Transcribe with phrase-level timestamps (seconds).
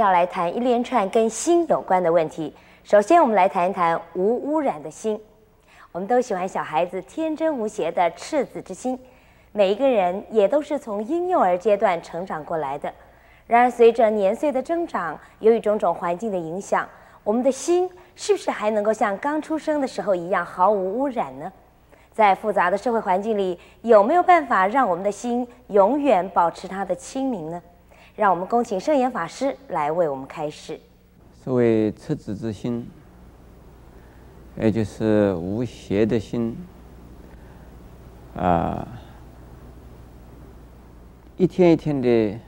[0.00, 2.54] 要来谈一连串跟心有关的问题。
[2.82, 5.20] 首先，我们来谈一谈无污染的心。
[5.92, 8.98] 我们都喜欢小孩子天真无邪的赤子之心，
[9.52, 12.90] 每一个人也都是从婴幼儿阶段成长过来的。
[13.46, 16.88] 然而，随着年岁的增长，由于种种环境的影响，
[17.22, 21.52] 我们的心是不是还能够像刚出生的时候一样毫无污染呢？
[22.10, 27.60] 在复杂的社会环境里，有没有办法让我们的心永远保持它的清明呢？
[28.20, 30.78] 让我们恭请圣严法师来为我们开示。
[31.42, 32.86] 所谓赤子之心，
[34.58, 36.54] 也就是无邪的心
[38.36, 38.86] 啊，
[41.38, 42.38] 一天一天的。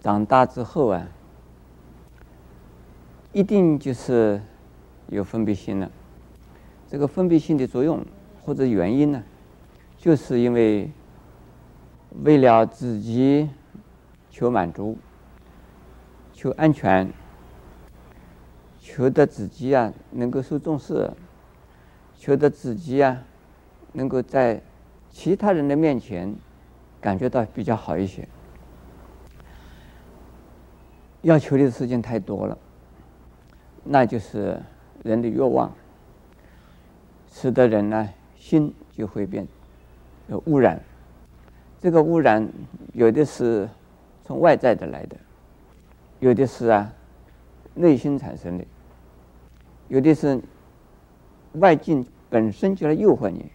[0.00, 1.06] 长大之后啊，
[3.32, 4.40] 一定就是
[5.08, 5.90] 有分别心了。
[6.88, 8.02] 这个分别心的作用
[8.42, 9.22] 或者原因呢，
[9.98, 10.90] 就是因为
[12.24, 13.50] 为了自己
[14.32, 14.96] 求满足、
[16.32, 17.12] 求安全、
[18.80, 21.10] 求得自己啊能够受重视、
[22.16, 23.22] 求得自己啊
[23.92, 24.62] 能够在
[25.10, 26.34] 其他人的面前
[26.98, 28.26] 感觉到比较好一些。
[31.20, 32.56] 要求的事情太多了，
[33.84, 34.58] 那就是
[35.04, 35.70] 人的欲望，
[37.30, 39.46] 使得人呢心就会变
[40.28, 40.82] 有污染。
[41.82, 42.48] 这个污染
[42.94, 43.68] 有的是
[44.24, 45.16] 从外在的来的，
[46.20, 46.92] 有的是啊
[47.74, 48.64] 内心产生的，
[49.88, 50.40] 有的是
[51.54, 53.50] 外境本身就来诱惑你，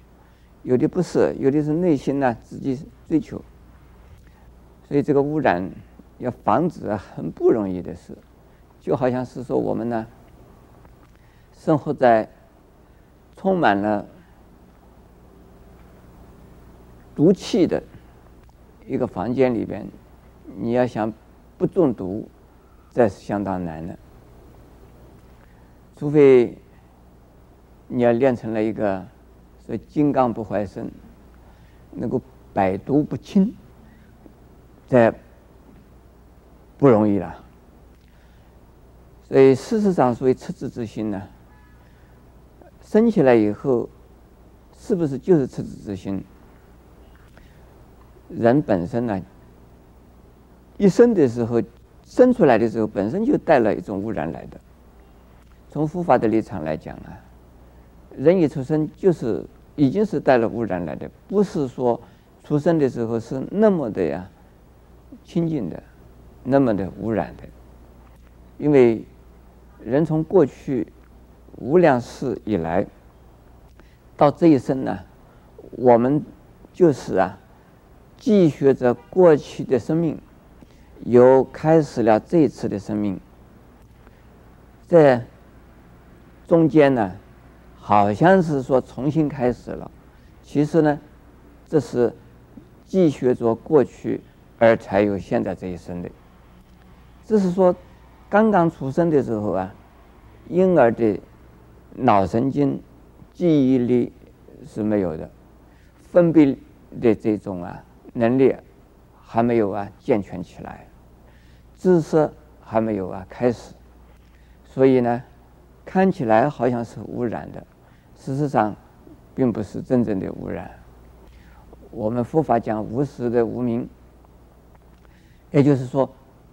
[0.63, 3.41] 有的不是，有的是内心呢自己追求。
[4.87, 5.69] 所以这个污染。
[6.19, 8.17] 要防止很不容易的事，
[8.79, 10.07] 就好像是说我们呢，
[11.53, 12.27] 生活在
[13.35, 14.03] 充满了
[17.15, 17.83] 毒气的
[18.87, 19.87] 一个房间里边，
[20.55, 21.13] 你要想
[21.57, 22.27] 不中毒，
[22.91, 23.97] 这是相当难的。
[25.95, 26.57] 除非
[27.87, 29.05] 你要练成了一个
[29.59, 30.89] 所谓金刚不坏身，
[31.91, 32.21] 能够
[32.53, 33.55] 百毒不侵，
[34.87, 35.13] 在。
[36.79, 37.43] 不容易了，
[39.23, 41.27] 所以事实上，所谓赤子之心呢，
[42.83, 43.89] 生起来以后，
[44.77, 46.23] 是不是就是赤子之心？
[48.29, 49.19] 人本身呢，
[50.77, 51.61] 一生的时候，
[52.05, 54.59] 生出来的时候，本身就带了一种污染来的。
[55.69, 57.19] 从佛法的立场来讲啊，
[58.15, 59.43] 人一出生就是
[59.75, 61.99] 已经是带了污染来的，不是说
[62.43, 64.29] 出生的时候是那么的呀
[65.23, 65.83] 清净的。
[66.49, 67.43] 那么的污染的，
[68.57, 69.03] 因为
[69.83, 70.87] 人从过去
[71.57, 72.87] 无量世以来
[74.15, 74.97] 到这一生呢，
[75.71, 76.23] 我们
[76.71, 77.37] 就是啊，
[78.15, 80.17] 继续着过去的生命，
[81.05, 83.19] 又开始了这一次的生命，
[84.87, 85.25] 在
[86.47, 87.15] 中间呢，
[87.75, 89.89] 好像是说重新开始了，
[90.43, 90.99] 其实呢，
[91.67, 92.13] 这是
[92.85, 94.21] 继续着过去
[94.57, 96.09] 而才有现在这一生的。
[97.25, 97.75] 只是说，
[98.29, 99.73] 刚刚出生的时候啊，
[100.49, 101.19] 婴儿的
[101.93, 102.81] 脑神经
[103.33, 104.11] 记忆力
[104.65, 105.29] 是没有的，
[105.99, 106.55] 分泌
[107.01, 107.83] 的这种啊
[108.13, 108.55] 能力
[109.29, 110.87] 还没有啊健全起来，
[111.75, 113.73] 知识还没有啊开始，
[114.63, 115.21] 所以呢，
[115.85, 117.61] 看起来好像是污染的，
[118.15, 118.73] 事实上
[119.35, 120.71] 并不是真正的污染。
[121.91, 123.87] 我们佛法讲无始的无明，
[125.51, 126.09] 也就是说。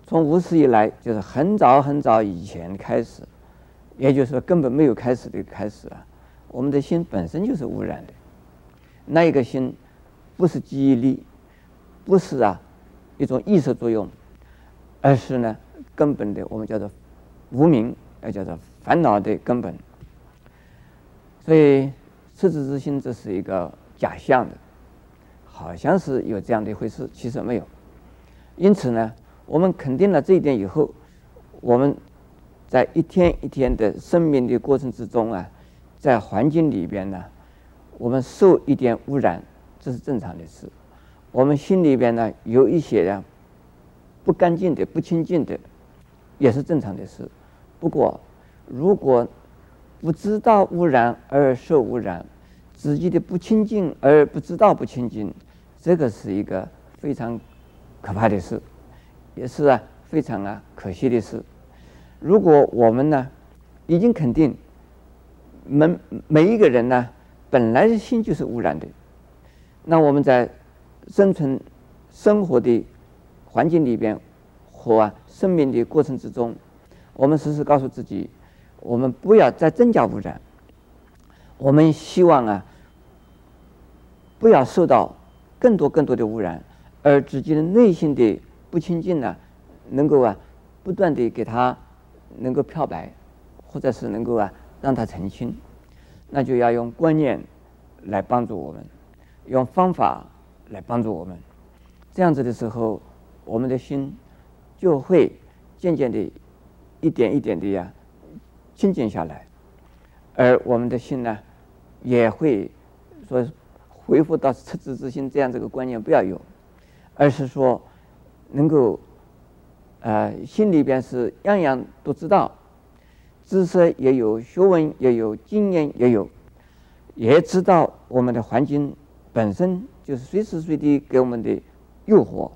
[0.07, 3.23] 从无始以来，就是很早很早以前开始，
[3.97, 6.05] 也就是说根本没有开始的开始啊。
[6.49, 8.13] 我们的心本身就是污染的，
[9.07, 9.75] 那一个心
[10.37, 11.25] 不是记忆力，
[12.05, 12.61] 不是啊
[13.19, 14.09] 一种意识作用，
[15.01, 15.57] 而是呢
[15.95, 16.91] 根本的我们叫做
[17.51, 19.75] 无明，也叫做烦恼的根本。
[21.45, 21.91] 所以
[22.35, 24.57] 赤子之心这是一个假象的，
[25.45, 27.67] 好像是有这样的一回事，其实没有。
[28.57, 29.13] 因此呢。
[29.47, 30.91] 我们肯定了这一点以后，
[31.61, 31.95] 我们
[32.67, 35.47] 在一天一天的生命的过程之中啊，
[35.99, 37.23] 在环境里边呢，
[37.99, 39.43] 我们受一点污染，
[39.79, 40.67] 这是正常的事。
[41.35, 43.25] 我们心里边呢有一些呢
[44.23, 45.59] 不干净的、不清净的，
[46.39, 47.29] 也是正常的事。
[47.81, 48.21] 不过，
[48.69, 49.27] 如果
[50.01, 52.25] 不知道污染而受污染，
[52.73, 55.35] 自己的不清净而不知道不清净，
[55.83, 57.39] 这个是一个非常
[58.01, 58.63] 可怕的事。
[59.35, 61.43] 也是啊，非常啊可惜的事。
[62.21, 63.29] 如果我们呢，
[63.89, 64.57] 已经肯定，
[65.67, 65.99] 每
[66.29, 67.11] 每一个人呢，
[67.51, 68.87] 本来的心就是污染的，
[69.85, 70.49] 那我们在
[71.09, 71.61] 生存
[72.11, 72.85] 生活的
[73.47, 74.19] 环境里边，
[74.73, 76.55] 和生命的过程之中，
[77.15, 78.29] 我们时时告诉自己，
[78.81, 80.41] 我们不要再增加污染。
[81.59, 82.65] 我们希望啊，
[84.39, 85.15] 不要受到
[85.59, 86.63] 更多更多的污染，
[87.03, 88.41] 而自己的内心的
[88.71, 89.37] 不清净呢，
[89.91, 90.37] 能够啊
[90.83, 91.77] 不断的给它
[92.39, 93.13] 能够漂白，
[93.67, 94.53] 或者是能够啊
[94.83, 95.57] 让它澄清，
[96.29, 97.41] 那就要用观念
[98.03, 98.85] 来帮助我们，
[99.47, 100.27] 用方法
[100.71, 101.37] 来帮助我们。
[102.13, 103.01] 这样子的时候，
[103.45, 104.15] 我们的心
[104.79, 105.33] 就会
[105.77, 106.31] 渐渐的，
[107.01, 107.93] 一点一点的呀
[108.75, 109.47] 清净下来。
[110.37, 111.39] 而我们的心呢，
[112.03, 112.71] 也会
[113.29, 113.47] 说
[113.89, 116.41] 恢复到赤子之心这样这个观念不要有，
[117.15, 117.81] 而是说
[118.51, 118.99] 能够
[120.01, 122.51] 呃心里边是样样都知道，
[123.45, 126.29] 知识也有，学问也有，经验也有，
[127.15, 128.95] 也知道我们的环境
[129.35, 131.61] 本身就是随时随地给我们的
[132.07, 132.51] 诱惑，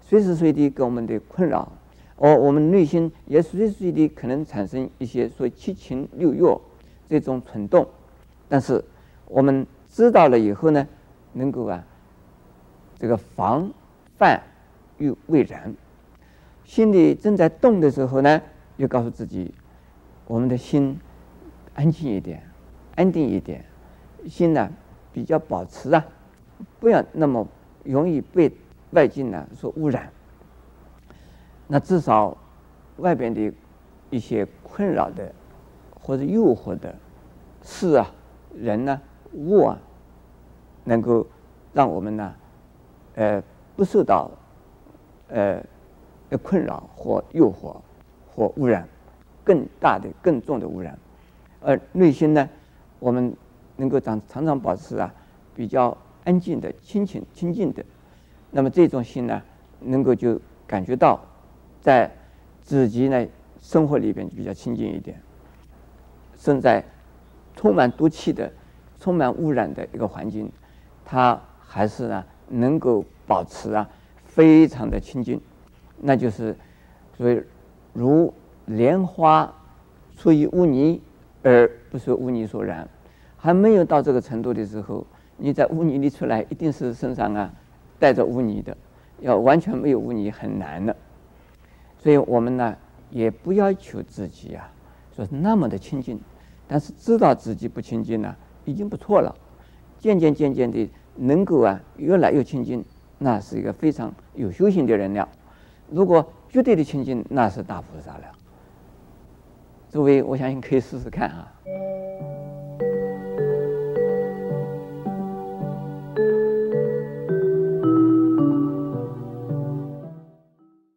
[0.00, 1.70] 随时随地给我们的困扰，
[2.16, 6.42] 而我们内心也随时随地可能产生一些所谓七情六欲。
[7.08, 7.86] 这种蠢动，
[8.48, 8.82] 但是
[9.26, 10.88] 我们知道了以后呢，
[11.34, 11.84] 能够啊，
[12.98, 13.70] 这个防
[14.16, 14.42] 范
[14.96, 15.74] 于未然。
[16.64, 18.40] 心里正在动的时候呢，
[18.78, 19.52] 又告诉自己，
[20.26, 20.98] 我们的心
[21.74, 22.42] 安静一点，
[22.94, 23.62] 安定一点，
[24.26, 24.72] 心呢
[25.12, 26.04] 比较保持啊，
[26.80, 27.46] 不要那么
[27.84, 28.52] 容易被
[28.90, 30.10] 外境呢所污染。
[31.68, 32.36] 那至少
[32.96, 33.52] 外边的
[34.10, 35.32] 一些困扰的。
[36.04, 36.92] 或者诱惑的
[37.62, 38.10] 事啊、
[38.56, 39.00] 人呢、啊、
[39.34, 39.78] 物啊，
[40.82, 41.24] 能够
[41.72, 42.34] 让我们呢，
[43.14, 43.40] 呃，
[43.76, 44.28] 不受到
[45.28, 45.62] 呃
[46.42, 47.76] 困扰或诱惑
[48.34, 48.88] 或污染，
[49.44, 50.98] 更大的、更重的污染。
[51.60, 52.50] 而内心呢，
[52.98, 53.32] 我们
[53.82, 55.12] 能够常常常保持啊
[55.56, 57.84] 比较安静的、清清清净的，
[58.52, 59.42] 那么这种心呢，
[59.80, 61.18] 能够就感觉到
[61.80, 62.08] 在
[62.62, 63.26] 自己呢
[63.60, 65.20] 生活里边就比较清净一点。
[66.36, 66.84] 身在
[67.56, 68.52] 充满毒气的、
[69.00, 70.48] 充满污染的一个环境，
[71.04, 73.90] 它还是呢能够保持啊
[74.24, 75.40] 非常的清净，
[76.00, 76.56] 那就是
[77.16, 77.44] 所谓
[77.92, 78.32] 如
[78.66, 79.52] 莲花
[80.16, 81.02] 出于污泥
[81.42, 82.88] 而不是污泥所染，
[83.42, 85.04] 还没有到这个程度的时候，
[85.36, 87.52] 你在污泥里出来一定是身上啊
[87.98, 88.76] 带着污泥的，
[89.18, 90.94] 要完全没有污泥很难的，
[91.98, 92.76] 所以我们呢
[93.10, 94.72] 也不要求自己啊
[95.16, 96.20] 说那么的清净。
[96.68, 98.32] 但是知道自己不清净呢，
[98.64, 99.34] 已经不错了。
[99.98, 102.84] 渐渐渐渐的，能够啊越来越清净，
[103.18, 105.28] 那是一个非常有修行的人了。
[105.90, 108.24] 如果绝对的清净，那是大菩萨了。
[109.90, 111.52] 诸位，我相信可以试试看啊。